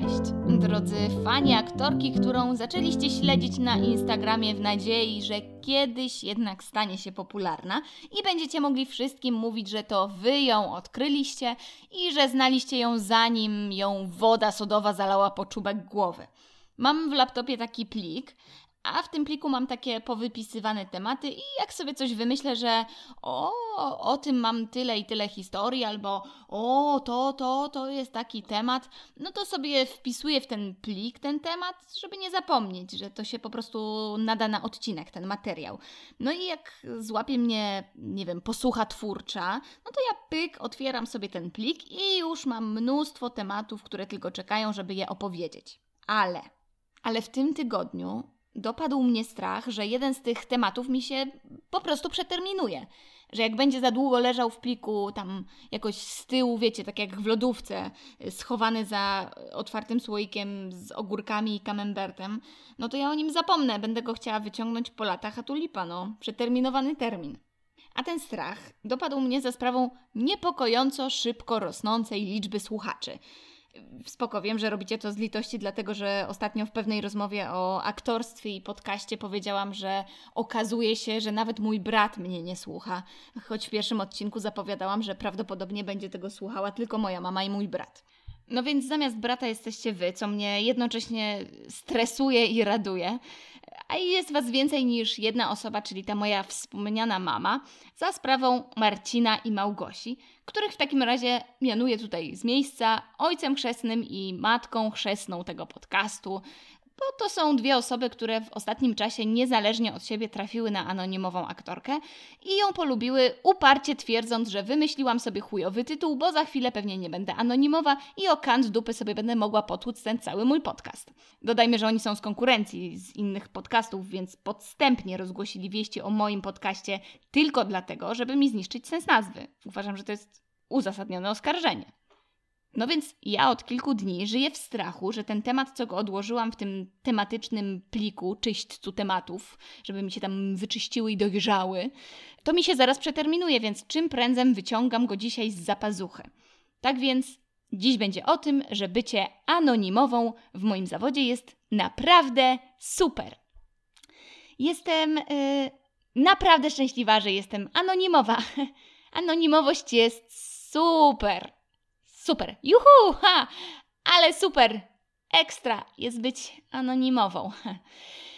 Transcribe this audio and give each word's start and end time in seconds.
Cześć, 0.00 0.32
drodzy 0.60 0.96
fani 1.24 1.54
aktorki, 1.54 2.12
którą 2.12 2.56
zaczęliście 2.56 3.10
śledzić 3.10 3.58
na 3.58 3.76
Instagramie 3.76 4.54
w 4.54 4.60
nadziei, 4.60 5.22
że 5.22 5.34
kiedyś 5.60 6.24
jednak 6.24 6.64
stanie 6.64 6.98
się 6.98 7.12
popularna 7.12 7.82
i 8.20 8.22
będziecie 8.22 8.60
mogli 8.60 8.86
wszystkim 8.86 9.34
mówić, 9.34 9.68
że 9.68 9.82
to 9.84 10.08
wy 10.08 10.40
ją 10.40 10.74
odkryliście 10.74 11.56
i 11.92 12.14
że 12.14 12.28
znaliście 12.28 12.78
ją 12.78 12.98
zanim 12.98 13.72
ją 13.72 14.10
woda 14.10 14.52
sodowa 14.52 14.92
zalała 14.92 15.30
po 15.30 15.46
czubek 15.46 15.84
głowy. 15.84 16.26
Mam 16.78 17.10
w 17.10 17.12
laptopie 17.12 17.58
taki 17.58 17.86
plik, 17.86 18.36
a 18.82 19.02
w 19.02 19.10
tym 19.10 19.24
pliku 19.24 19.48
mam 19.48 19.66
takie 19.66 20.00
powypisywane 20.00 20.86
tematy 20.86 21.28
i 21.30 21.40
jak 21.60 21.72
sobie 21.72 21.94
coś 21.94 22.14
wymyślę, 22.14 22.56
że 22.56 22.84
o, 23.22 23.52
o 23.98 24.16
tym 24.16 24.40
mam 24.40 24.68
tyle 24.68 24.98
i 24.98 25.04
tyle 25.04 25.28
historii, 25.28 25.84
albo 25.84 26.22
o, 26.48 27.00
to, 27.04 27.32
to, 27.32 27.68
to 27.68 27.88
jest 27.88 28.12
taki 28.12 28.42
temat, 28.42 28.88
no 29.16 29.32
to 29.32 29.44
sobie 29.44 29.86
wpisuję 29.86 30.40
w 30.40 30.46
ten 30.46 30.74
plik 30.74 31.18
ten 31.18 31.40
temat, 31.40 31.94
żeby 32.00 32.16
nie 32.16 32.30
zapomnieć, 32.30 32.92
że 32.92 33.10
to 33.10 33.24
się 33.24 33.38
po 33.38 33.50
prostu 33.50 34.16
nada 34.18 34.48
na 34.48 34.62
odcinek, 34.62 35.10
ten 35.10 35.26
materiał. 35.26 35.78
No 36.20 36.32
i 36.32 36.46
jak 36.46 36.86
złapie 36.98 37.38
mnie, 37.38 37.92
nie 37.94 38.26
wiem, 38.26 38.40
posłucha 38.40 38.86
twórcza, 38.86 39.60
no 39.84 39.92
to 39.92 40.00
ja 40.10 40.18
pyk, 40.30 40.56
otwieram 40.60 41.06
sobie 41.06 41.28
ten 41.28 41.50
plik 41.50 41.92
i 41.92 42.18
już 42.18 42.46
mam 42.46 42.72
mnóstwo 42.72 43.30
tematów, 43.30 43.82
które 43.82 44.06
tylko 44.06 44.30
czekają, 44.30 44.72
żeby 44.72 44.94
je 44.94 45.08
opowiedzieć. 45.08 45.80
Ale, 46.06 46.42
ale 47.02 47.22
w 47.22 47.28
tym 47.28 47.54
tygodniu 47.54 48.39
dopadł 48.60 49.02
mnie 49.02 49.24
strach, 49.24 49.68
że 49.68 49.86
jeden 49.86 50.14
z 50.14 50.22
tych 50.22 50.46
tematów 50.46 50.88
mi 50.88 51.02
się 51.02 51.26
po 51.70 51.80
prostu 51.80 52.08
przeterminuje. 52.08 52.86
Że 53.32 53.42
jak 53.42 53.56
będzie 53.56 53.80
za 53.80 53.90
długo 53.90 54.18
leżał 54.18 54.50
w 54.50 54.58
pliku, 54.58 55.12
tam 55.12 55.44
jakoś 55.72 55.96
z 55.96 56.26
tyłu, 56.26 56.58
wiecie, 56.58 56.84
tak 56.84 56.98
jak 56.98 57.20
w 57.20 57.26
lodówce, 57.26 57.90
schowany 58.30 58.84
za 58.84 59.30
otwartym 59.52 60.00
słoikiem 60.00 60.72
z 60.72 60.92
ogórkami 60.92 61.56
i 61.56 61.60
camembertem, 61.60 62.40
no 62.78 62.88
to 62.88 62.96
ja 62.96 63.10
o 63.10 63.14
nim 63.14 63.32
zapomnę. 63.32 63.78
Będę 63.78 64.02
go 64.02 64.14
chciała 64.14 64.40
wyciągnąć 64.40 64.90
po 64.90 65.04
latach, 65.04 65.38
a 65.38 65.42
tu 65.42 65.54
lipa, 65.54 65.86
no. 65.86 66.16
Przeterminowany 66.20 66.96
termin. 66.96 67.38
A 67.94 68.02
ten 68.02 68.20
strach 68.20 68.58
dopadł 68.84 69.20
mnie 69.20 69.40
za 69.40 69.52
sprawą 69.52 69.90
niepokojąco 70.14 71.10
szybko 71.10 71.58
rosnącej 71.58 72.24
liczby 72.24 72.60
słuchaczy. 72.60 73.18
Spoko, 74.06 74.42
wiem, 74.42 74.58
że 74.58 74.70
robicie 74.70 74.98
to 74.98 75.12
z 75.12 75.16
litości, 75.16 75.58
dlatego 75.58 75.94
że 75.94 76.26
ostatnio 76.28 76.66
w 76.66 76.70
pewnej 76.70 77.00
rozmowie 77.00 77.50
o 77.50 77.82
aktorstwie 77.82 78.56
i 78.56 78.60
podcaście 78.60 79.16
powiedziałam, 79.16 79.74
że 79.74 80.04
okazuje 80.34 80.96
się, 80.96 81.20
że 81.20 81.32
nawet 81.32 81.58
mój 81.58 81.80
brat 81.80 82.18
mnie 82.18 82.42
nie 82.42 82.56
słucha. 82.56 83.02
Choć 83.42 83.66
w 83.66 83.70
pierwszym 83.70 84.00
odcinku 84.00 84.40
zapowiadałam, 84.40 85.02
że 85.02 85.14
prawdopodobnie 85.14 85.84
będzie 85.84 86.10
tego 86.10 86.30
słuchała 86.30 86.72
tylko 86.72 86.98
moja 86.98 87.20
mama 87.20 87.44
i 87.44 87.50
mój 87.50 87.68
brat. 87.68 88.04
No 88.48 88.62
więc 88.62 88.88
zamiast 88.88 89.16
brata 89.16 89.46
jesteście 89.46 89.92
wy, 89.92 90.12
co 90.12 90.26
mnie 90.26 90.62
jednocześnie 90.62 91.44
stresuje 91.68 92.46
i 92.46 92.64
raduje. 92.64 93.18
A 93.88 93.96
jest 93.96 94.32
was 94.32 94.50
więcej 94.50 94.84
niż 94.84 95.18
jedna 95.18 95.50
osoba, 95.50 95.82
czyli 95.82 96.04
ta 96.04 96.14
moja 96.14 96.42
wspomniana 96.42 97.18
mama, 97.18 97.60
za 97.96 98.12
sprawą 98.12 98.62
Marcina 98.76 99.36
i 99.36 99.52
Małgosi, 99.52 100.18
których 100.44 100.72
w 100.72 100.76
takim 100.76 101.02
razie 101.02 101.40
mianuję 101.60 101.98
tutaj 101.98 102.36
z 102.36 102.44
miejsca 102.44 103.02
ojcem 103.18 103.54
chrzestnym 103.54 104.04
i 104.04 104.34
matką 104.34 104.90
chrzestną 104.90 105.44
tego 105.44 105.66
podcastu, 105.66 106.42
bo 107.00 107.24
to 107.24 107.28
są 107.28 107.56
dwie 107.56 107.76
osoby, 107.76 108.10
które 108.10 108.40
w 108.40 108.52
ostatnim 108.52 108.94
czasie 108.94 109.26
niezależnie 109.26 109.94
od 109.94 110.04
siebie 110.06 110.28
trafiły 110.28 110.70
na 110.70 110.86
anonimową 110.86 111.46
aktorkę 111.46 111.98
i 112.42 112.56
ją 112.56 112.72
polubiły, 112.72 113.34
uparcie 113.42 113.96
twierdząc, 113.96 114.48
że 114.48 114.62
wymyśliłam 114.62 115.20
sobie 115.20 115.40
chujowy 115.40 115.84
tytuł, 115.84 116.16
bo 116.16 116.32
za 116.32 116.44
chwilę 116.44 116.72
pewnie 116.72 116.98
nie 116.98 117.10
będę 117.10 117.34
anonimowa 117.34 117.96
i 118.16 118.28
o 118.28 118.36
kant 118.36 118.66
dupy 118.66 118.92
sobie 118.92 119.14
będę 119.14 119.36
mogła 119.36 119.62
potłuc 119.62 120.02
ten 120.02 120.18
cały 120.18 120.44
mój 120.44 120.60
podcast. 120.60 121.10
Dodajmy, 121.42 121.78
że 121.78 121.86
oni 121.86 122.00
są 122.00 122.14
z 122.14 122.20
konkurencji 122.20 122.98
z 122.98 123.16
innych 123.16 123.48
podcastów, 123.48 124.08
więc 124.08 124.36
podstępnie 124.36 125.16
rozgłosili 125.16 125.70
wieści 125.70 126.00
o 126.00 126.10
moim 126.10 126.42
podcaście 126.42 127.00
tylko 127.30 127.64
dlatego, 127.64 128.14
żeby 128.14 128.36
mi 128.36 128.48
zniszczyć 128.48 128.88
sens 128.88 129.06
nazwy. 129.06 129.46
Uważam, 129.66 129.96
że 129.96 130.04
to 130.04 130.12
jest 130.12 130.42
uzasadnione 130.68 131.30
oskarżenie. 131.30 131.99
No 132.74 132.86
więc 132.86 133.14
ja 133.22 133.50
od 133.50 133.64
kilku 133.64 133.94
dni 133.94 134.26
żyję 134.26 134.50
w 134.50 134.56
strachu, 134.56 135.12
że 135.12 135.24
ten 135.24 135.42
temat, 135.42 135.76
co 135.76 135.86
go 135.86 135.96
odłożyłam 135.96 136.52
w 136.52 136.56
tym 136.56 136.90
tematycznym 137.02 137.80
pliku 137.90 138.36
czyśćcu 138.36 138.92
tematów, 138.92 139.58
żeby 139.84 140.02
mi 140.02 140.12
się 140.12 140.20
tam 140.20 140.56
wyczyściły 140.56 141.12
i 141.12 141.16
dojrzały, 141.16 141.90
to 142.42 142.52
mi 142.52 142.64
się 142.64 142.76
zaraz 142.76 142.98
przeterminuje, 142.98 143.60
więc 143.60 143.86
czym 143.86 144.08
prędzej 144.08 144.54
wyciągam 144.54 145.06
go 145.06 145.16
dzisiaj 145.16 145.50
z 145.50 145.60
zapazuchy. 145.60 146.22
Tak 146.80 146.98
więc 146.98 147.26
dziś 147.72 147.98
będzie 147.98 148.26
o 148.26 148.38
tym, 148.38 148.64
że 148.70 148.88
bycie 148.88 149.26
anonimową 149.46 150.32
w 150.54 150.62
moim 150.62 150.86
zawodzie 150.86 151.22
jest 151.22 151.56
naprawdę 151.70 152.58
super. 152.78 153.36
Jestem 154.58 155.16
yy, 155.16 155.70
naprawdę 156.14 156.70
szczęśliwa, 156.70 157.20
że 157.20 157.32
jestem 157.32 157.68
anonimowa. 157.72 158.36
Anonimowość 159.12 159.92
jest 159.92 160.24
super. 160.70 161.59
Super. 162.30 162.56
Juhu! 162.62 163.12
Ha! 163.20 163.46
Ale 164.04 164.32
super! 164.32 164.80
Ekstra 165.32 165.84
jest 165.98 166.20
być 166.20 166.62
anonimową. 166.70 167.50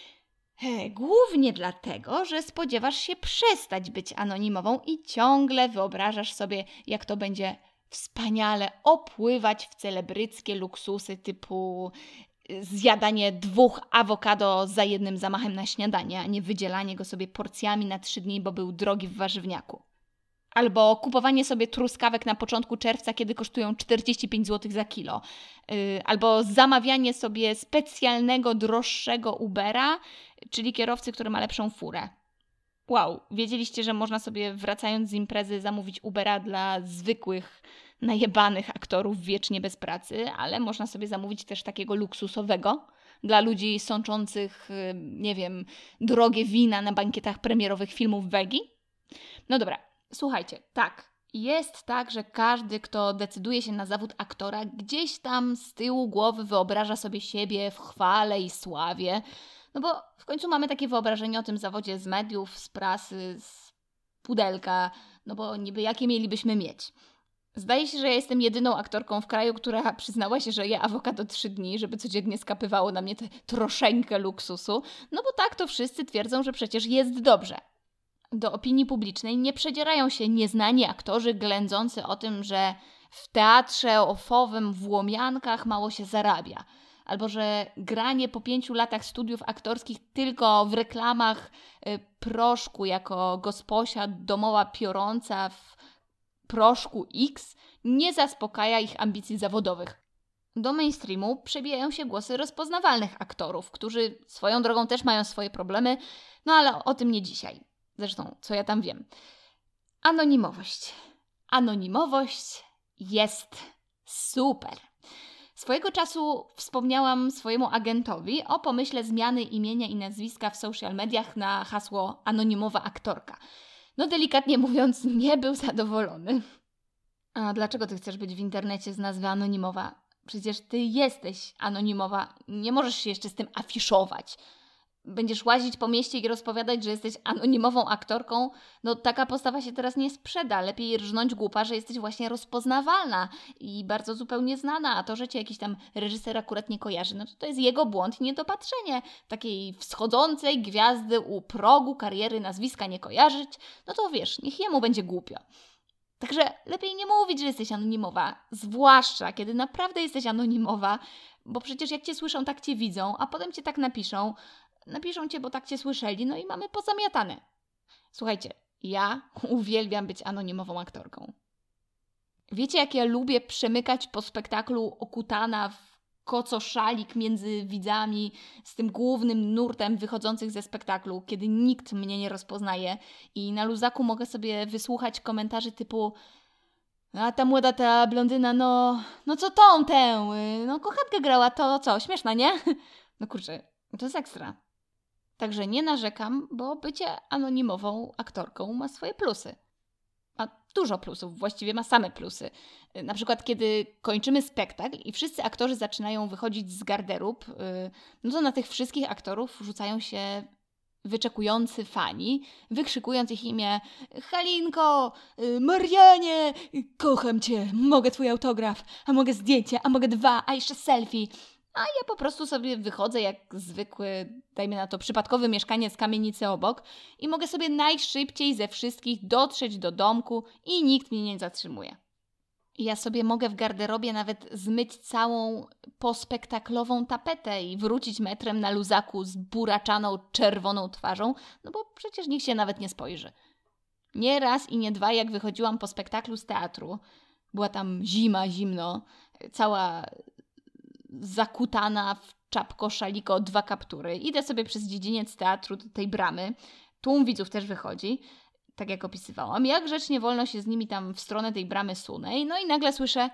Głównie 0.90 1.52
dlatego, 1.52 2.24
że 2.24 2.42
spodziewasz 2.42 2.96
się 2.96 3.16
przestać 3.16 3.90
być 3.90 4.12
anonimową 4.16 4.80
i 4.86 5.02
ciągle 5.02 5.68
wyobrażasz 5.68 6.32
sobie, 6.32 6.64
jak 6.86 7.04
to 7.04 7.16
będzie 7.16 7.56
wspaniale 7.90 8.70
opływać 8.84 9.66
w 9.66 9.74
celebryckie 9.74 10.54
luksusy 10.54 11.16
typu 11.16 11.90
y, 12.50 12.64
zjadanie 12.64 13.32
dwóch 13.32 13.80
awokado 13.90 14.66
za 14.66 14.84
jednym 14.84 15.16
zamachem 15.16 15.54
na 15.54 15.66
śniadanie, 15.66 16.20
a 16.20 16.26
nie 16.26 16.42
wydzielanie 16.42 16.96
go 16.96 17.04
sobie 17.04 17.28
porcjami 17.28 17.86
na 17.86 17.98
trzy 17.98 18.20
dni, 18.20 18.40
bo 18.40 18.52
był 18.52 18.72
drogi 18.72 19.08
w 19.08 19.16
warzywniaku. 19.16 19.82
Albo 20.54 20.96
kupowanie 20.96 21.44
sobie 21.44 21.66
truskawek 21.66 22.26
na 22.26 22.34
początku 22.34 22.76
czerwca, 22.76 23.14
kiedy 23.14 23.34
kosztują 23.34 23.76
45 23.76 24.46
zł 24.46 24.72
za 24.72 24.84
kilo. 24.84 25.22
Yy, 25.70 25.76
albo 26.04 26.42
zamawianie 26.42 27.14
sobie 27.14 27.54
specjalnego, 27.54 28.54
droższego 28.54 29.34
Ubera, 29.34 29.98
czyli 30.50 30.72
kierowcy, 30.72 31.12
który 31.12 31.30
ma 31.30 31.40
lepszą 31.40 31.70
furę. 31.70 32.08
Wow, 32.88 33.20
wiedzieliście, 33.30 33.82
że 33.82 33.92
można 33.92 34.18
sobie 34.18 34.54
wracając 34.54 35.10
z 35.10 35.12
imprezy 35.12 35.60
zamówić 35.60 36.00
Ubera 36.02 36.40
dla 36.40 36.80
zwykłych, 36.84 37.62
najebanych 38.02 38.70
aktorów 38.70 39.20
wiecznie 39.20 39.60
bez 39.60 39.76
pracy, 39.76 40.30
ale 40.38 40.60
można 40.60 40.86
sobie 40.86 41.06
zamówić 41.06 41.44
też 41.44 41.62
takiego 41.62 41.94
luksusowego 41.94 42.86
dla 43.24 43.40
ludzi 43.40 43.78
sączących, 43.78 44.70
y, 44.70 44.94
nie 44.94 45.34
wiem, 45.34 45.64
drogie 46.00 46.44
wina 46.44 46.82
na 46.82 46.92
bankietach 46.92 47.38
premierowych 47.38 47.92
filmów 47.92 48.28
Wegi? 48.28 48.60
No 49.48 49.58
dobra, 49.58 49.78
Słuchajcie, 50.14 50.62
tak. 50.72 51.12
Jest 51.34 51.82
tak, 51.82 52.10
że 52.10 52.24
każdy, 52.24 52.80
kto 52.80 53.14
decyduje 53.14 53.62
się 53.62 53.72
na 53.72 53.86
zawód 53.86 54.14
aktora, 54.18 54.64
gdzieś 54.64 55.18
tam 55.18 55.56
z 55.56 55.74
tyłu 55.74 56.08
głowy 56.08 56.44
wyobraża 56.44 56.96
sobie 56.96 57.20
siebie 57.20 57.70
w 57.70 57.78
chwale 57.78 58.40
i 58.40 58.50
sławie. 58.50 59.22
No 59.74 59.80
bo 59.80 60.02
w 60.18 60.24
końcu 60.24 60.48
mamy 60.48 60.68
takie 60.68 60.88
wyobrażenie 60.88 61.38
o 61.38 61.42
tym 61.42 61.58
zawodzie 61.58 61.98
z 61.98 62.06
mediów, 62.06 62.58
z 62.58 62.68
prasy, 62.68 63.36
z 63.40 63.72
pudelka, 64.22 64.90
no 65.26 65.34
bo 65.34 65.56
niby 65.56 65.82
jakie 65.82 66.06
mielibyśmy 66.06 66.56
mieć. 66.56 66.92
Zdaje 67.54 67.86
się, 67.86 67.98
że 67.98 68.06
ja 68.08 68.14
jestem 68.14 68.40
jedyną 68.40 68.76
aktorką 68.76 69.20
w 69.20 69.26
kraju, 69.26 69.54
która 69.54 69.92
przyznała 69.92 70.40
się, 70.40 70.52
że 70.52 70.66
je 70.66 70.80
awokado 70.80 71.24
trzy 71.24 71.48
dni, 71.48 71.78
żeby 71.78 71.96
codziennie 71.96 72.38
skapywało 72.38 72.92
na 72.92 73.02
mnie 73.02 73.16
tę 73.16 73.28
troszeńkę 73.46 74.18
luksusu. 74.18 74.82
No 75.12 75.22
bo 75.22 75.32
tak 75.36 75.54
to 75.54 75.66
wszyscy 75.66 76.04
twierdzą, 76.04 76.42
że 76.42 76.52
przecież 76.52 76.86
jest 76.86 77.20
dobrze 77.20 77.71
do 78.32 78.52
opinii 78.52 78.86
publicznej 78.86 79.38
nie 79.38 79.52
przedzierają 79.52 80.08
się 80.08 80.28
nieznani 80.28 80.84
aktorzy 80.84 81.34
ględzący 81.34 82.06
o 82.06 82.16
tym, 82.16 82.44
że 82.44 82.74
w 83.10 83.28
teatrze 83.28 84.00
ofowym 84.00 84.72
w 84.72 84.88
Łomiankach 84.88 85.66
mało 85.66 85.90
się 85.90 86.04
zarabia, 86.04 86.64
albo 87.04 87.28
że 87.28 87.66
granie 87.76 88.28
po 88.28 88.40
pięciu 88.40 88.74
latach 88.74 89.04
studiów 89.04 89.42
aktorskich 89.46 89.98
tylko 90.12 90.66
w 90.66 90.74
reklamach 90.74 91.50
y, 91.86 91.98
proszku 92.20 92.84
jako 92.84 93.38
gosposia 93.38 94.06
domowa 94.08 94.64
piorąca 94.64 95.48
w 95.48 95.76
proszku 96.46 97.06
X 97.30 97.56
nie 97.84 98.12
zaspokaja 98.12 98.80
ich 98.80 99.00
ambicji 99.00 99.38
zawodowych. 99.38 100.02
Do 100.56 100.72
mainstreamu 100.72 101.42
przebijają 101.42 101.90
się 101.90 102.04
głosy 102.04 102.36
rozpoznawalnych 102.36 103.16
aktorów, 103.18 103.70
którzy 103.70 104.18
swoją 104.26 104.62
drogą 104.62 104.86
też 104.86 105.04
mają 105.04 105.24
swoje 105.24 105.50
problemy, 105.50 105.96
no 106.46 106.52
ale 106.52 106.84
o 106.84 106.94
tym 106.94 107.10
nie 107.10 107.22
dzisiaj. 107.22 107.71
Zresztą, 108.02 108.36
co 108.40 108.54
ja 108.54 108.64
tam 108.64 108.80
wiem. 108.80 109.04
Anonimowość. 110.02 110.92
Anonimowość 111.48 112.64
jest 113.00 113.56
super. 114.04 114.78
Swojego 115.54 115.92
czasu 115.92 116.46
wspomniałam 116.56 117.30
swojemu 117.30 117.68
agentowi 117.72 118.44
o 118.44 118.58
pomyśle 118.58 119.04
zmiany 119.04 119.42
imienia 119.42 119.86
i 119.86 119.94
nazwiska 119.94 120.50
w 120.50 120.56
social 120.56 120.94
mediach 120.94 121.36
na 121.36 121.64
hasło 121.64 122.22
anonimowa 122.24 122.82
aktorka. 122.82 123.36
No, 123.96 124.06
delikatnie 124.06 124.58
mówiąc, 124.58 125.04
nie 125.04 125.36
był 125.36 125.54
zadowolony. 125.54 126.42
A 127.34 127.52
dlaczego 127.52 127.86
ty 127.86 127.96
chcesz 127.96 128.16
być 128.16 128.34
w 128.34 128.38
internecie 128.38 128.92
z 128.92 128.98
nazwy 128.98 129.26
anonimowa? 129.26 129.94
Przecież 130.26 130.60
ty 130.60 130.78
jesteś 130.78 131.54
anonimowa, 131.58 132.34
nie 132.48 132.72
możesz 132.72 132.96
się 132.96 133.10
jeszcze 133.10 133.28
z 133.28 133.34
tym 133.34 133.48
afiszować. 133.54 134.38
Będziesz 135.04 135.44
łazić 135.44 135.76
po 135.76 135.88
mieście 135.88 136.18
i 136.18 136.28
rozpowiadać, 136.28 136.84
że 136.84 136.90
jesteś 136.90 137.14
anonimową 137.24 137.88
aktorką. 137.88 138.50
No 138.84 138.94
taka 138.94 139.26
postawa 139.26 139.60
się 139.60 139.72
teraz 139.72 139.96
nie 139.96 140.10
sprzeda. 140.10 140.60
Lepiej 140.60 140.96
rżnąć 140.96 141.34
głupa, 141.34 141.64
że 141.64 141.74
jesteś 141.74 141.98
właśnie 141.98 142.28
rozpoznawalna 142.28 143.28
i 143.60 143.84
bardzo 143.84 144.14
zupełnie 144.14 144.56
znana, 144.56 144.96
a 144.96 145.02
to, 145.02 145.16
że 145.16 145.28
cię 145.28 145.38
jakiś 145.38 145.58
tam 145.58 145.76
reżyser 145.94 146.38
akurat 146.38 146.68
nie 146.68 146.78
kojarzy, 146.78 147.14
no 147.14 147.26
to 147.26 147.32
to 147.38 147.46
jest 147.46 147.58
jego 147.58 147.86
błąd 147.86 148.20
i 148.20 148.24
niedopatrzenie. 148.24 149.02
Takiej 149.28 149.72
wschodzącej 149.72 150.62
gwiazdy 150.62 151.20
u 151.20 151.42
progu 151.42 151.94
kariery 151.94 152.40
nazwiska 152.40 152.86
nie 152.86 152.98
kojarzyć, 152.98 153.50
no 153.86 153.94
to 153.94 154.10
wiesz, 154.10 154.42
niech 154.42 154.60
jemu 154.60 154.80
będzie 154.80 155.02
głupio. 155.02 155.36
Także 156.18 156.52
lepiej 156.66 156.94
nie 156.94 157.06
mówić, 157.06 157.40
że 157.40 157.46
jesteś 157.46 157.72
anonimowa, 157.72 158.36
zwłaszcza 158.50 159.32
kiedy 159.32 159.54
naprawdę 159.54 160.02
jesteś 160.02 160.26
anonimowa, 160.26 160.98
bo 161.46 161.60
przecież 161.60 161.90
jak 161.90 162.02
cię 162.02 162.14
słyszą, 162.14 162.44
tak 162.44 162.60
cię 162.60 162.76
widzą, 162.76 163.16
a 163.16 163.26
potem 163.26 163.52
cię 163.52 163.62
tak 163.62 163.78
napiszą. 163.78 164.34
Napiszą 164.86 165.28
cię, 165.28 165.40
bo 165.40 165.50
tak 165.50 165.66
cię 165.66 165.78
słyszeli, 165.78 166.26
no 166.26 166.36
i 166.36 166.46
mamy 166.46 166.68
pozamiatane. 166.68 167.40
Słuchajcie, 168.12 168.50
ja 168.82 169.22
uwielbiam 169.48 170.06
być 170.06 170.22
anonimową 170.22 170.80
aktorką. 170.80 171.32
Wiecie, 172.52 172.78
jak 172.78 172.94
ja 172.94 173.04
lubię 173.04 173.40
przemykać 173.40 174.06
po 174.06 174.22
spektaklu 174.22 174.96
okutana 175.00 175.68
w 175.68 175.92
koco 176.24 176.60
szalik 176.60 177.16
między 177.16 177.64
widzami, 177.64 178.32
z 178.64 178.74
tym 178.74 178.92
głównym 178.92 179.54
nurtem 179.54 179.96
wychodzących 179.96 180.50
ze 180.50 180.62
spektaklu, 180.62 181.22
kiedy 181.26 181.48
nikt 181.48 181.92
mnie 181.92 182.18
nie 182.18 182.28
rozpoznaje 182.28 182.98
i 183.34 183.52
na 183.52 183.64
luzaku 183.64 184.04
mogę 184.04 184.26
sobie 184.26 184.66
wysłuchać 184.66 185.20
komentarzy 185.20 185.72
typu 185.72 186.12
a 187.14 187.32
ta 187.32 187.44
młoda, 187.44 187.72
ta 187.72 188.06
blondyna, 188.06 188.52
no, 188.52 189.02
no 189.26 189.36
co 189.36 189.50
tą 189.50 189.84
tę, 189.84 190.28
no 190.66 190.80
kochankę 190.80 191.20
grała, 191.20 191.50
to 191.50 191.78
co, 191.78 192.00
śmieszna, 192.00 192.34
nie? 192.34 192.52
No 193.20 193.26
kurczę, 193.26 193.62
to 193.98 194.06
jest 194.06 194.16
ekstra. 194.16 194.61
Także 195.42 195.66
nie 195.66 195.82
narzekam, 195.82 196.48
bo 196.50 196.76
bycie 196.76 197.06
anonimową 197.30 198.12
aktorką 198.16 198.72
ma 198.72 198.88
swoje 198.88 199.14
plusy 199.14 199.56
ma 200.38 200.48
dużo 200.74 200.98
plusów, 200.98 201.38
właściwie 201.38 201.74
ma 201.74 201.82
same 201.82 202.10
plusy. 202.10 202.50
Na 203.02 203.14
przykład, 203.14 203.44
kiedy 203.44 203.86
kończymy 204.02 204.42
spektakl 204.42 204.98
i 205.04 205.12
wszyscy 205.12 205.42
aktorzy 205.42 205.76
zaczynają 205.76 206.28
wychodzić 206.28 206.72
z 206.72 206.82
garderób, 206.82 207.48
y, 207.48 207.52
no 208.24 208.30
to 208.30 208.40
na 208.40 208.52
tych 208.52 208.68
wszystkich 208.68 209.10
aktorów 209.10 209.58
rzucają 209.60 210.00
się 210.00 210.42
wyczekujący 211.04 211.84
fani, 211.84 212.42
wykrzykując 212.70 213.30
ich 213.30 213.44
imię 213.44 213.80
Halinko, 214.22 215.12
y, 215.38 215.60
Marianie, 215.60 216.54
kocham 216.96 217.40
cię, 217.40 217.70
mogę 217.72 218.10
twój 218.10 218.28
autograf, 218.28 218.84
a 219.06 219.12
mogę 219.12 219.34
zdjęcie, 219.34 219.80
a 219.82 219.88
mogę 219.88 220.08
dwa, 220.08 220.42
a 220.46 220.54
jeszcze 220.54 220.74
selfie. 220.74 221.26
A 221.74 221.80
ja 221.80 222.04
po 222.06 222.16
prostu 222.16 222.46
sobie 222.46 222.76
wychodzę 222.76 223.20
jak 223.20 223.36
zwykły, 223.52 224.32
dajmy 224.54 224.76
na 224.76 224.86
to, 224.86 224.98
przypadkowy 224.98 225.48
mieszkaniec 225.48 225.96
kamienicy 225.96 226.48
obok 226.48 226.82
i 227.18 227.28
mogę 227.28 227.46
sobie 227.46 227.68
najszybciej 227.68 228.54
ze 228.54 228.68
wszystkich 228.68 229.26
dotrzeć 229.26 229.78
do 229.78 229.92
domku 229.92 230.44
i 230.64 230.84
nikt 230.84 231.12
mnie 231.12 231.24
nie 231.24 231.38
zatrzymuje. 231.38 231.96
Ja 232.78 232.96
sobie 232.96 233.24
mogę 233.24 233.48
w 233.48 233.54
garderobie 233.54 234.12
nawet 234.12 234.48
zmyć 234.52 234.96
całą 234.96 235.66
pospektaklową 235.98 237.06
tapetę 237.06 237.62
i 237.62 237.76
wrócić 237.76 238.20
metrem 238.20 238.60
na 238.60 238.70
luzaku 238.70 239.24
z 239.24 239.36
buraczaną 239.36 240.18
czerwoną 240.32 240.88
twarzą, 240.88 241.34
no 241.64 241.70
bo 241.70 241.84
przecież 241.94 242.26
nikt 242.26 242.44
się 242.44 242.54
nawet 242.54 242.80
nie 242.80 242.88
spojrzy. 242.88 243.32
Nie 244.14 244.40
raz 244.40 244.68
i 244.70 244.78
nie 244.78 244.92
dwa, 244.92 245.12
jak 245.12 245.30
wychodziłam 245.30 245.78
po 245.78 245.86
spektaklu 245.86 246.36
z 246.36 246.46
teatru, 246.46 246.98
była 247.54 247.68
tam 247.68 248.00
zima, 248.04 248.48
zimno, 248.48 249.02
cała 249.52 250.04
zakutana 251.20 252.14
w 252.14 252.50
czapko, 252.50 252.90
szaliko, 252.90 253.40
dwa 253.40 253.62
kaptury. 253.62 254.16
Idę 254.16 254.42
sobie 254.42 254.64
przez 254.64 254.82
dziedziniec 254.82 255.36
teatru 255.36 255.76
do 255.76 255.84
tej 255.94 256.08
bramy. 256.08 256.54
Tłum 257.00 257.24
widzów 257.24 257.50
też 257.50 257.66
wychodzi, 257.66 258.20
tak 258.76 258.90
jak 258.90 259.04
opisywałam. 259.04 259.66
Jak 259.66 259.84
grzecznie 259.84 260.20
wolno 260.20 260.46
się 260.46 260.62
z 260.62 260.66
nimi 260.66 260.86
tam 260.86 261.14
w 261.14 261.20
stronę 261.20 261.52
tej 261.52 261.66
bramy 261.66 261.96
sunę. 261.96 262.44
No 262.44 262.58
i 262.58 262.66
nagle 262.66 262.92
słyszę 262.92 263.30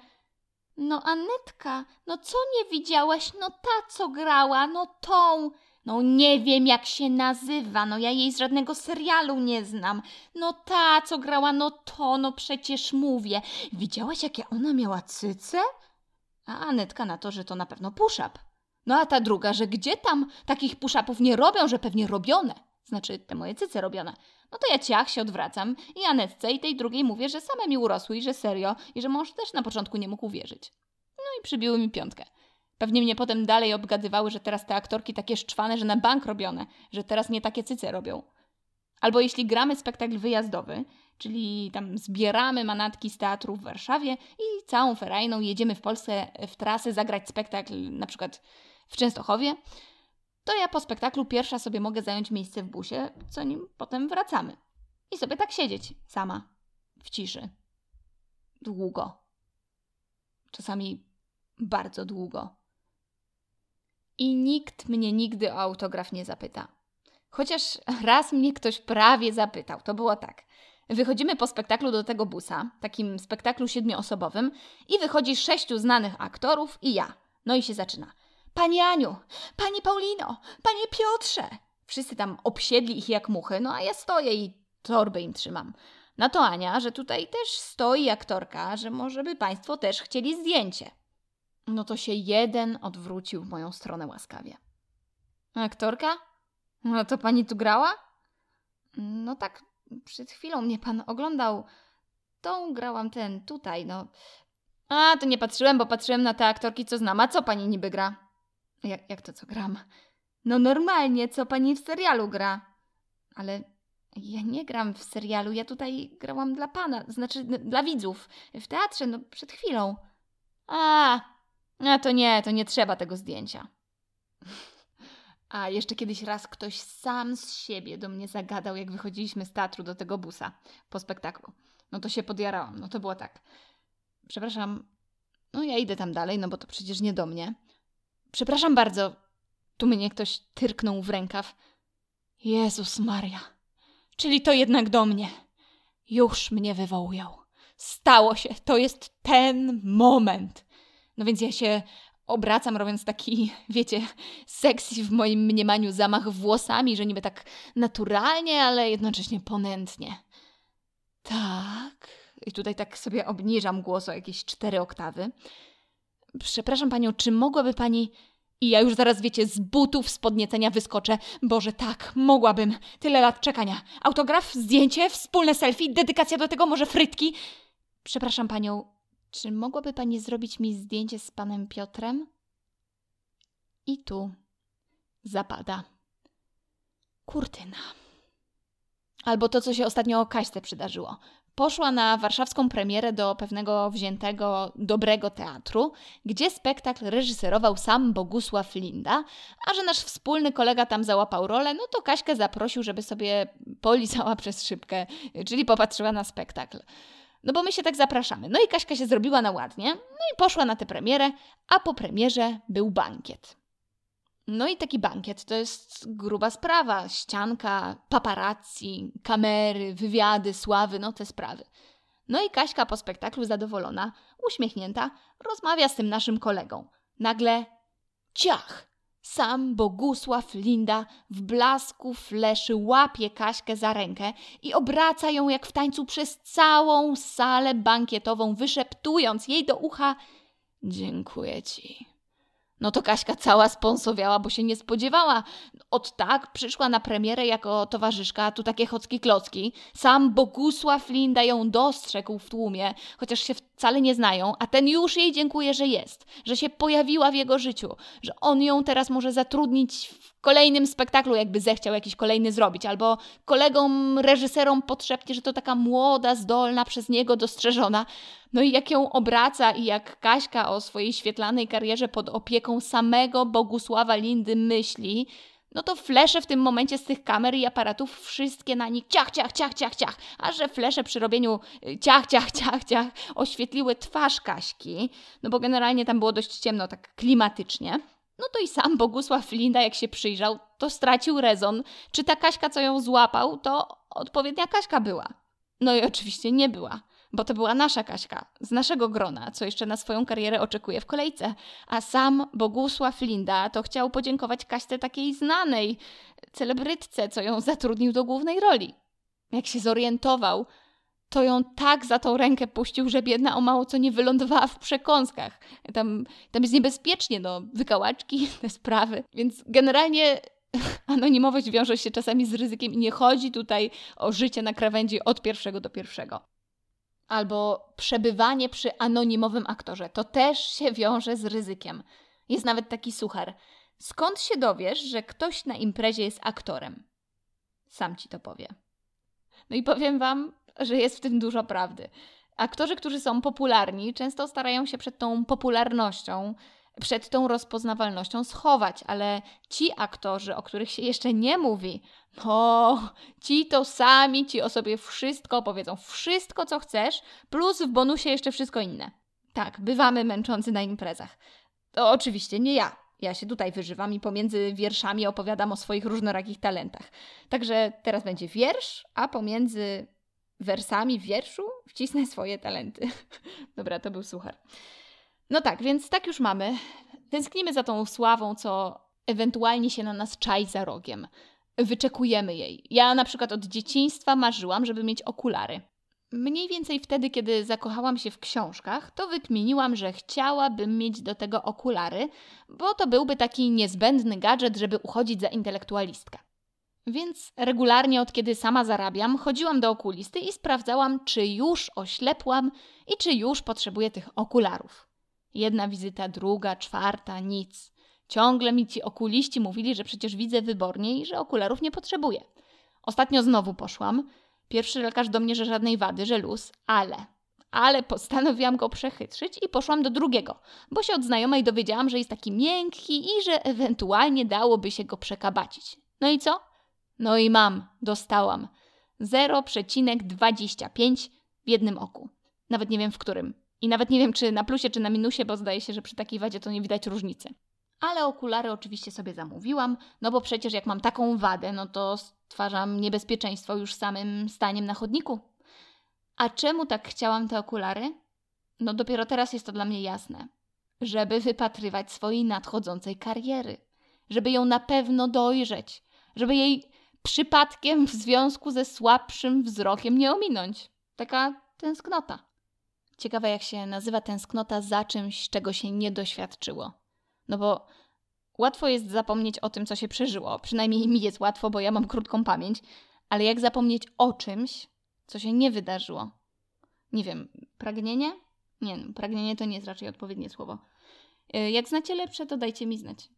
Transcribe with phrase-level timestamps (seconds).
[0.79, 3.33] no Anetka, no co nie widziałaś?
[3.41, 5.51] No ta, co grała, no tą...
[5.87, 10.03] No nie wiem, jak się nazywa, no ja jej z żadnego serialu nie znam.
[10.35, 13.43] No ta, co grała, no to, no przecież mówię.
[13.73, 15.61] Widziałaś, jakie ona miała cyce?
[16.49, 18.39] A Anetka na to, że to na pewno push-up.
[18.87, 22.55] No a ta druga, że gdzie tam takich push-upów nie robią, że pewnie robione.
[22.85, 24.15] Znaczy te moje cyce robione.
[24.53, 27.79] No to ja ciach się odwracam i Anetce i tej drugiej mówię, że same mi
[27.79, 30.73] urosły i że serio i że mąż też na początku nie mógł uwierzyć.
[31.19, 32.25] No i przybiły mi piątkę.
[32.79, 36.67] Pewnie mnie potem dalej obgadywały, że teraz te aktorki takie szczwane, że na bank robione,
[36.93, 38.23] że teraz nie takie cyce robią.
[39.01, 40.85] Albo jeśli gramy spektakl wyjazdowy,
[41.19, 46.57] czyli tam zbieramy manatki z teatru w Warszawie i całą ferajną jedziemy w Polsce w
[46.57, 48.43] trasę zagrać spektakl na przykład
[48.89, 49.57] w Częstochowie,
[50.45, 54.57] to ja po spektaklu pierwsza sobie mogę zająć miejsce w busie, co nim potem wracamy.
[55.11, 56.49] I sobie tak siedzieć sama,
[57.03, 57.49] w ciszy.
[58.63, 59.23] Długo.
[60.51, 61.05] Czasami
[61.59, 62.57] bardzo długo.
[64.19, 66.69] I nikt mnie nigdy o autograf nie zapyta.
[67.31, 69.81] Chociaż raz mnie ktoś prawie zapytał.
[69.81, 70.43] To było tak.
[70.89, 74.51] Wychodzimy po spektaklu do tego busa, takim spektaklu siedmioosobowym,
[74.89, 77.15] i wychodzi sześciu znanych aktorów i ja.
[77.47, 78.13] No i się zaczyna.
[78.55, 79.17] Pani Aniu,
[79.57, 81.49] Pani Paulino, Panie Piotrze!
[81.87, 85.73] Wszyscy tam obsiedli ich jak muchy, no a ja stoję i torby im trzymam.
[86.19, 90.91] Na to Ania, że tutaj też stoi aktorka, że może by Państwo też chcieli zdjęcie.
[91.67, 94.57] No to się jeden odwrócił w moją stronę łaskawie.
[95.55, 96.17] Aktorka?
[96.85, 97.95] No to pani tu grała?
[98.97, 99.65] No tak,
[100.05, 101.65] przed chwilą mnie pan oglądał.
[102.41, 104.07] Tą grałam ten, tutaj, no.
[104.89, 107.21] A, to nie patrzyłem, bo patrzyłem na te aktorki, co znam.
[107.21, 108.17] A co pani niby gra?
[108.85, 109.79] Jak, jak to co gram?
[110.45, 112.61] No normalnie, co pani w serialu gra.
[113.35, 113.61] Ale
[114.17, 119.07] ja nie gram w serialu, ja tutaj grałam dla pana, znaczy dla widzów, w teatrze,
[119.07, 119.97] no przed chwilą.
[120.67, 121.21] A,
[121.79, 123.69] a to nie, to nie trzeba tego zdjęcia.
[125.49, 129.85] A jeszcze kiedyś raz ktoś sam z siebie do mnie zagadał, jak wychodziliśmy z teatru
[129.85, 130.53] do tego busa
[130.91, 131.53] po spektaklu.
[131.93, 132.79] No to się podjarałam.
[132.79, 133.43] No to było tak.
[134.29, 134.89] Przepraszam,
[135.53, 137.55] no ja idę tam dalej, no bo to przecież nie do mnie.
[138.33, 139.17] Przepraszam bardzo.
[139.77, 141.57] Tu mnie ktoś tyrknął w rękaw.
[142.45, 143.41] Jezus Maria.
[144.17, 145.29] Czyli to jednak do mnie.
[146.11, 147.37] Już mnie wywołują.
[147.77, 148.49] Stało się.
[148.65, 150.65] To jest ten moment.
[151.17, 151.83] No więc ja się
[152.29, 154.01] obracam, robiąc taki, wiecie,
[154.47, 157.45] sexy w moim mniemaniu zamach włosami, że niby tak
[157.77, 160.17] naturalnie, ale jednocześnie ponętnie.
[161.23, 162.09] Tak.
[162.47, 165.31] I tutaj tak sobie obniżam głos o jakieś cztery oktawy.
[166.41, 168.13] Przepraszam panią, czy mogłaby pani.
[168.61, 171.19] I ja już zaraz, wiecie, z butów, z podniecenia wyskoczę.
[171.43, 172.75] Boże, tak, mogłabym.
[172.99, 173.83] Tyle lat czekania.
[174.03, 177.35] Autograf, zdjęcie, wspólne selfie, dedykacja do tego, może frytki.
[178.03, 178.85] Przepraszam panią,
[179.43, 182.27] czy mogłaby pani zrobić mi zdjęcie z panem Piotrem?
[183.87, 184.31] I tu
[185.25, 185.85] zapada.
[187.27, 187.77] Kurtyna.
[189.25, 191.19] Albo to, co się ostatnio o Kaśce przydarzyło.
[191.55, 195.93] Poszła na warszawską premierę do pewnego wziętego, dobrego teatru,
[196.25, 199.25] gdzie spektakl reżyserował sam Bogusław Linda,
[199.67, 203.49] a że nasz wspólny kolega tam załapał rolę, no to Kaśkę zaprosił, żeby sobie
[203.81, 205.07] polizała przez szybkę,
[205.47, 206.79] czyli popatrzyła na spektakl.
[207.43, 208.49] No bo my się tak zapraszamy.
[208.49, 211.31] No i Kaśka się zrobiła na ładnie, no i poszła na tę premierę,
[211.69, 213.57] a po premierze był bankiet.
[214.47, 217.09] No i taki bankiet to jest gruba sprawa.
[217.09, 221.65] Ścianka, paparazzi, kamery, wywiady, sławy, no te sprawy.
[222.29, 224.13] No i Kaśka po spektaklu zadowolona,
[224.47, 225.11] uśmiechnięta,
[225.51, 226.89] rozmawia z tym naszym kolegą.
[227.21, 227.65] Nagle
[228.35, 228.88] ciach!
[229.29, 234.33] Sam Bogusław Linda w blasku fleszy łapie Kaśkę za rękę
[234.63, 240.17] i obraca ją jak w tańcu przez całą salę bankietową, wyszeptując jej do ucha:
[240.83, 242.07] Dziękuję ci.
[242.81, 245.43] No to Kaśka cała sponsowiała, bo się nie spodziewała.
[245.91, 249.73] Od tak przyszła na premierę jako towarzyszka, a tu takie chocki klocki.
[249.95, 255.17] Sam Bogusław Linda ją dostrzegł w tłumie, chociaż się wcale nie znają, a ten już
[255.17, 259.33] jej dziękuję, że jest, że się pojawiła w jego życiu, że on ją teraz może
[259.33, 265.53] zatrudnić w kolejnym spektaklu, jakby zechciał jakiś kolejny zrobić, albo kolegom, reżyserom podszepnie, że to
[265.53, 268.07] taka młoda, zdolna, przez niego dostrzeżona.
[268.53, 273.47] No i jak ją obraca i jak Kaśka o swojej świetlanej karierze pod opieką samego
[273.47, 275.27] Bogusława Lindy myśli,
[275.75, 279.31] no to flesze w tym momencie z tych kamer i aparatów wszystkie na nich ciach,
[279.31, 283.97] ciach, ciach, ciach, ciach, a że flesze przy robieniu y, ciach, ciach, ciach, ciach oświetliły
[283.97, 285.11] twarz Kaśki,
[285.43, 288.01] no bo generalnie tam było dość ciemno, tak klimatycznie,
[288.39, 291.83] no to i sam Bogusław Linda, jak się przyjrzał, to stracił rezon.
[292.13, 295.29] Czy ta Kaśka, co ją złapał, to odpowiednia Kaśka była?
[295.81, 297.01] No i oczywiście nie była
[297.33, 301.07] bo to była nasza Kaśka, z naszego grona, co jeszcze na swoją karierę oczekuje w
[301.07, 301.55] kolejce.
[301.87, 305.99] A sam Bogusław Linda to chciał podziękować Kaśce takiej znanej
[306.53, 308.95] celebrytce, co ją zatrudnił do głównej roli.
[309.53, 310.67] Jak się zorientował,
[311.29, 314.79] to ją tak za tą rękę puścił, że biedna o mało co nie wylądowała w
[314.79, 315.61] przekąskach.
[315.95, 319.25] Tam, tam jest niebezpiecznie, no, wykałaczki, te sprawy.
[319.35, 320.41] Więc generalnie
[321.07, 325.43] anonimowość wiąże się czasami z ryzykiem i nie chodzi tutaj o życie na krawędzi od
[325.43, 326.41] pierwszego do pierwszego
[327.29, 330.09] albo przebywanie przy anonimowym aktorze.
[330.09, 332.03] To też się wiąże z ryzykiem.
[332.49, 333.55] Jest nawet taki suchar.
[333.99, 337.07] Skąd się dowiesz, że ktoś na imprezie jest aktorem?
[337.89, 338.69] Sam ci to powie.
[339.71, 342.09] No i powiem wam, że jest w tym dużo prawdy.
[342.57, 346.55] Aktorzy, którzy są popularni, często starają się przed tą popularnością
[347.01, 352.03] przed tą rozpoznawalnością schować, ale ci aktorzy, o których się jeszcze nie mówi,
[352.45, 355.97] no, ci to sami ci o sobie wszystko opowiedzą.
[355.97, 359.11] Wszystko, co chcesz, plus w bonusie jeszcze wszystko inne.
[359.53, 361.39] Tak, bywamy męczący na imprezach.
[361.93, 362.97] To oczywiście nie ja.
[363.21, 367.11] Ja się tutaj wyżywam i pomiędzy wierszami opowiadam o swoich różnorakich talentach.
[367.49, 370.07] Także teraz będzie wiersz, a pomiędzy
[370.61, 373.09] wersami wierszu wcisnę swoje talenty.
[373.77, 374.57] Dobra, to był suchar.
[375.51, 376.77] No tak, więc tak już mamy.
[377.31, 381.29] Tęsknimy za tą sławą, co ewentualnie się na nas czai za rogiem.
[381.79, 382.85] Wyczekujemy jej.
[382.91, 385.81] Ja na przykład od dzieciństwa marzyłam, żeby mieć okulary.
[386.33, 391.63] Mniej więcej wtedy, kiedy zakochałam się w książkach, to wykminiłam, że chciałabym mieć do tego
[391.63, 392.29] okulary,
[392.69, 396.39] bo to byłby taki niezbędny gadżet, żeby uchodzić za intelektualistkę.
[397.11, 402.71] Więc regularnie od kiedy sama zarabiam, chodziłam do okulisty i sprawdzałam, czy już oślepłam
[403.07, 405.09] i czy już potrzebuję tych okularów.
[405.55, 407.93] Jedna wizyta, druga, czwarta, nic.
[408.29, 412.41] Ciągle mi ci okuliści mówili, że przecież widzę wybornie i że okularów nie potrzebuję.
[413.03, 414.29] Ostatnio znowu poszłam.
[414.69, 417.17] Pierwszy lekarz do mnie, że żadnej wady, że luz, ale.
[417.71, 420.61] Ale postanowiłam go przechytrzyć i poszłam do drugiego,
[420.91, 425.17] bo się od znajomej dowiedziałam, że jest taki miękki i że ewentualnie dałoby się go
[425.17, 425.97] przekabacić.
[426.21, 426.68] No i co?
[427.19, 428.69] No i mam, dostałam.
[429.21, 431.29] 0,25
[431.65, 432.29] w jednym oku.
[432.71, 433.55] Nawet nie wiem w którym.
[433.81, 436.17] I nawet nie wiem, czy na plusie, czy na minusie, bo zdaje się, że przy
[436.17, 437.55] takiej wadzie to nie widać różnicy.
[438.01, 443.01] Ale okulary oczywiście sobie zamówiłam, no bo przecież jak mam taką wadę, no to stwarzam
[443.01, 445.41] niebezpieczeństwo już samym staniem na chodniku.
[446.37, 448.15] A czemu tak chciałam te okulary?
[448.81, 450.49] No dopiero teraz jest to dla mnie jasne.
[451.01, 453.77] Żeby wypatrywać swojej nadchodzącej kariery.
[454.31, 456.05] Żeby ją na pewno dojrzeć.
[456.37, 456.91] Żeby jej
[457.23, 460.91] przypadkiem w związku ze słabszym wzrokiem nie ominąć.
[461.17, 462.39] Taka tęsknota.
[463.19, 466.93] Ciekawe, jak się nazywa tęsknota za czymś, czego się nie doświadczyło.
[467.49, 467.87] No bo
[468.59, 470.59] łatwo jest zapomnieć o tym, co się przeżyło.
[470.59, 472.81] Przynajmniej mi jest łatwo, bo ja mam krótką pamięć.
[473.29, 474.87] Ale jak zapomnieć o czymś,
[475.27, 476.31] co się nie wydarzyło?
[477.13, 477.49] Nie wiem,
[477.79, 478.33] pragnienie?
[478.81, 480.79] Nie, no, pragnienie to nie jest raczej odpowiednie słowo.
[481.57, 483.29] Y, jak znacie lepsze, to dajcie mi znać.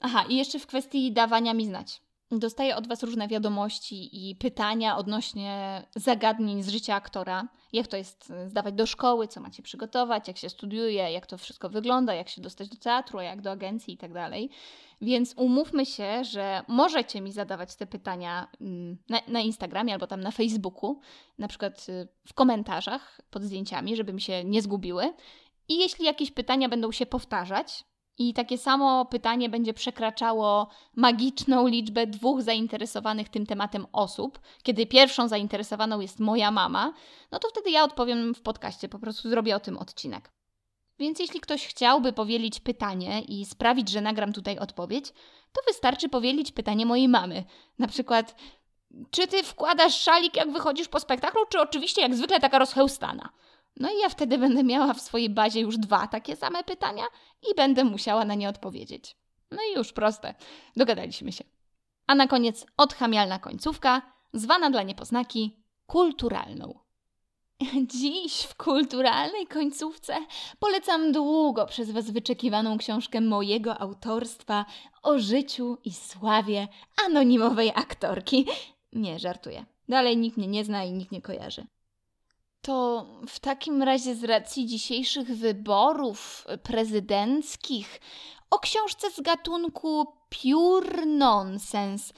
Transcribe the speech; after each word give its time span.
Aha, 0.00 0.24
i 0.28 0.36
jeszcze 0.36 0.58
w 0.58 0.66
kwestii 0.66 1.12
dawania 1.12 1.54
mi 1.54 1.66
znać. 1.66 2.02
Dostaję 2.38 2.76
od 2.76 2.88
Was 2.88 3.02
różne 3.02 3.28
wiadomości 3.28 4.28
i 4.30 4.36
pytania 4.36 4.96
odnośnie 4.96 5.82
zagadnień 5.96 6.62
z 6.62 6.68
życia 6.68 6.94
aktora. 6.94 7.48
Jak 7.72 7.86
to 7.86 7.96
jest 7.96 8.30
y, 8.30 8.48
zdawać 8.48 8.74
do 8.74 8.86
szkoły, 8.86 9.28
co 9.28 9.40
macie 9.40 9.62
przygotować, 9.62 10.28
jak 10.28 10.38
się 10.38 10.48
studiuje, 10.48 11.12
jak 11.12 11.26
to 11.26 11.38
wszystko 11.38 11.68
wygląda, 11.68 12.14
jak 12.14 12.28
się 12.28 12.42
dostać 12.42 12.68
do 12.68 12.76
teatru, 12.76 13.20
jak 13.20 13.40
do 13.40 13.50
agencji 13.50 13.94
i 13.94 13.96
tak 13.96 14.12
dalej. 14.12 14.50
Więc 15.00 15.34
umówmy 15.36 15.86
się, 15.86 16.24
że 16.24 16.62
możecie 16.68 17.20
mi 17.20 17.32
zadawać 17.32 17.76
te 17.76 17.86
pytania 17.86 18.48
mm, 18.60 18.98
na, 19.08 19.20
na 19.28 19.40
Instagramie 19.40 19.92
albo 19.92 20.06
tam 20.06 20.20
na 20.20 20.30
Facebooku, 20.30 21.00
na 21.38 21.48
przykład 21.48 21.86
y, 21.88 22.08
w 22.26 22.34
komentarzach 22.34 23.20
pod 23.30 23.42
zdjęciami, 23.42 23.96
żeby 23.96 24.12
mi 24.12 24.20
się 24.20 24.44
nie 24.44 24.62
zgubiły. 24.62 25.14
I 25.68 25.78
jeśli 25.78 26.04
jakieś 26.04 26.30
pytania 26.30 26.68
będą 26.68 26.92
się 26.92 27.06
powtarzać, 27.06 27.84
i 28.18 28.34
takie 28.34 28.58
samo 28.58 29.04
pytanie 29.04 29.48
będzie 29.48 29.74
przekraczało 29.74 30.68
magiczną 30.96 31.66
liczbę 31.66 32.06
dwóch 32.06 32.42
zainteresowanych 32.42 33.28
tym 33.28 33.46
tematem 33.46 33.86
osób. 33.92 34.40
Kiedy 34.62 34.86
pierwszą 34.86 35.28
zainteresowaną 35.28 36.00
jest 36.00 36.20
moja 36.20 36.50
mama, 36.50 36.92
no 37.32 37.38
to 37.38 37.48
wtedy 37.48 37.70
ja 37.70 37.84
odpowiem 37.84 38.34
w 38.34 38.42
podcaście, 38.42 38.88
po 38.88 38.98
prostu 38.98 39.28
zrobię 39.28 39.56
o 39.56 39.60
tym 39.60 39.78
odcinek. 39.78 40.32
Więc 40.98 41.18
jeśli 41.18 41.40
ktoś 41.40 41.66
chciałby 41.66 42.12
powielić 42.12 42.60
pytanie 42.60 43.22
i 43.22 43.44
sprawić, 43.44 43.88
że 43.88 44.00
nagram 44.00 44.32
tutaj 44.32 44.58
odpowiedź, 44.58 45.12
to 45.52 45.60
wystarczy 45.66 46.08
powielić 46.08 46.52
pytanie 46.52 46.86
mojej 46.86 47.08
mamy. 47.08 47.44
Na 47.78 47.86
przykład, 47.86 48.36
czy 49.10 49.26
ty 49.26 49.42
wkładasz 49.42 50.00
szalik, 50.00 50.36
jak 50.36 50.52
wychodzisz 50.52 50.88
po 50.88 51.00
spektaklu, 51.00 51.40
czy 51.48 51.60
oczywiście 51.60 52.02
jak 52.02 52.14
zwykle 52.14 52.40
taka 52.40 52.58
rozchełstana? 52.58 53.28
No 53.76 53.90
i 53.90 53.98
ja 53.98 54.08
wtedy 54.08 54.38
będę 54.38 54.64
miała 54.64 54.94
w 54.94 55.00
swojej 55.00 55.30
bazie 55.30 55.60
już 55.60 55.78
dwa 55.78 56.06
takie 56.06 56.36
same 56.36 56.64
pytania 56.64 57.04
i 57.50 57.54
będę 57.54 57.84
musiała 57.84 58.24
na 58.24 58.34
nie 58.34 58.48
odpowiedzieć. 58.48 59.16
No 59.50 59.58
i 59.70 59.76
już 59.76 59.92
proste. 59.92 60.34
Dogadaliśmy 60.76 61.32
się. 61.32 61.44
A 62.06 62.14
na 62.14 62.26
koniec 62.26 62.66
odchamialna 62.76 63.38
końcówka, 63.38 64.02
zwana 64.32 64.70
dla 64.70 64.82
niepoznaki 64.82 65.56
kulturalną. 65.86 66.78
Dziś 68.00 68.42
w 68.42 68.54
kulturalnej 68.56 69.46
końcówce 69.46 70.16
polecam 70.58 71.12
długo 71.12 71.66
przez 71.66 71.90
Was 71.90 72.10
wyczekiwaną 72.10 72.78
książkę 72.78 73.20
mojego 73.20 73.80
autorstwa 73.80 74.64
o 75.02 75.18
życiu 75.18 75.78
i 75.84 75.92
sławie 75.92 76.68
anonimowej 77.06 77.70
aktorki. 77.74 78.46
Nie, 78.92 79.18
żartuję. 79.18 79.66
Dalej 79.88 80.16
nikt 80.16 80.36
mnie 80.36 80.46
nie 80.46 80.64
zna 80.64 80.84
i 80.84 80.92
nikt 80.92 81.12
nie 81.12 81.22
kojarzy. 81.22 81.66
To 82.64 83.06
w 83.28 83.40
takim 83.40 83.82
razie 83.82 84.14
z 84.14 84.24
racji 84.24 84.66
dzisiejszych 84.66 85.28
wyborów 85.28 86.46
prezydenckich 86.62 88.00
o 88.50 88.58
książce 88.58 89.10
z 89.10 89.20
gatunku 89.20 90.06
pure 90.42 91.06
nonsense 91.06 92.14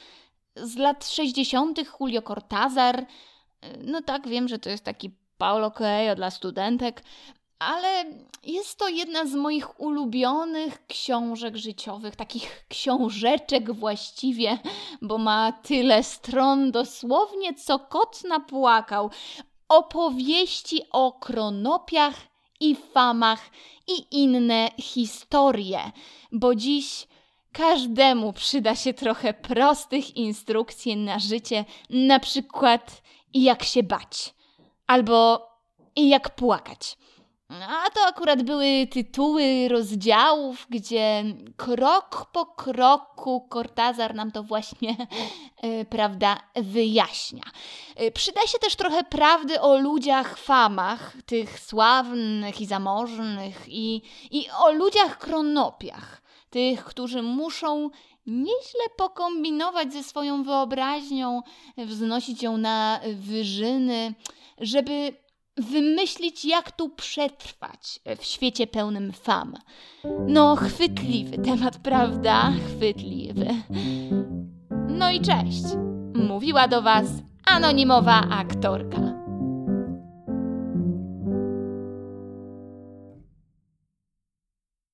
z 0.56 0.76
lat 0.76 1.06
60. 1.06 1.80
Julio 2.00 2.22
Cortázar. 2.22 3.06
No 3.80 4.02
tak, 4.02 4.28
wiem, 4.28 4.48
że 4.48 4.58
to 4.58 4.70
jest 4.70 4.84
taki 4.84 5.10
Paulo 5.38 5.70
Coelho 5.70 6.14
dla 6.14 6.30
studentek, 6.30 7.02
ale 7.58 8.04
jest 8.44 8.78
to 8.78 8.88
jedna 8.88 9.26
z 9.26 9.34
moich 9.34 9.80
ulubionych 9.80 10.86
książek 10.86 11.56
życiowych, 11.56 12.16
takich 12.16 12.66
książeczek 12.68 13.72
właściwie, 13.72 14.58
bo 15.02 15.18
ma 15.18 15.52
tyle 15.52 16.02
stron, 16.02 16.70
dosłownie 16.70 17.54
co 17.54 17.78
kot 17.78 18.24
napłakał 18.24 19.10
opowieści 19.68 20.82
o 20.92 21.12
kronopiach 21.12 22.14
i 22.60 22.76
famach 22.76 23.50
i 23.86 24.22
inne 24.22 24.70
historie, 24.78 25.92
bo 26.32 26.54
dziś 26.54 27.06
każdemu 27.52 28.32
przyda 28.32 28.74
się 28.74 28.94
trochę 28.94 29.34
prostych 29.34 30.16
instrukcji 30.16 30.96
na 30.96 31.18
życie, 31.18 31.64
na 31.90 32.20
przykład 32.20 33.02
jak 33.34 33.64
się 33.64 33.82
bać 33.82 34.34
albo 34.86 35.48
jak 35.96 36.34
płakać. 36.34 36.96
A 37.48 37.90
to 37.90 38.00
akurat 38.06 38.42
były 38.42 38.86
tytuły 38.90 39.68
rozdziałów, 39.68 40.66
gdzie 40.70 41.24
krok 41.56 42.26
po 42.32 42.46
kroku 42.46 43.48
Cortazar 43.52 44.14
nam 44.14 44.32
to 44.32 44.42
właśnie, 44.42 44.96
e, 45.62 45.84
prawda, 45.84 46.40
wyjaśnia. 46.54 47.42
E, 47.96 48.10
przyda 48.10 48.40
się 48.46 48.58
też 48.58 48.76
trochę 48.76 49.04
prawdy 49.04 49.60
o 49.60 49.78
ludziach 49.78 50.38
famach, 50.38 51.16
tych 51.26 51.60
sławnych 51.60 52.60
i 52.60 52.66
zamożnych, 52.66 53.64
i, 53.68 54.02
i 54.30 54.46
o 54.58 54.72
ludziach 54.72 55.18
kronopiach, 55.18 56.22
tych, 56.50 56.84
którzy 56.84 57.22
muszą 57.22 57.90
nieźle 58.26 58.84
pokombinować 58.96 59.92
ze 59.92 60.02
swoją 60.02 60.42
wyobraźnią, 60.42 61.42
wznosić 61.76 62.42
ją 62.42 62.56
na 62.56 63.00
wyżyny, 63.14 64.14
żeby 64.60 65.25
wymyślić, 65.56 66.44
jak 66.44 66.72
tu 66.72 66.88
przetrwać 66.88 68.00
w 68.18 68.24
świecie 68.24 68.66
pełnym 68.66 69.12
fam. 69.12 69.54
No, 70.26 70.56
chwytliwy 70.56 71.38
temat, 71.38 71.78
prawda? 71.78 72.52
Chwytliwy. 72.66 73.46
No 74.88 75.10
i 75.10 75.20
cześć. 75.20 75.64
Mówiła 76.14 76.68
do 76.68 76.82
Was 76.82 77.06
anonimowa 77.46 78.20
aktorka. 78.30 79.15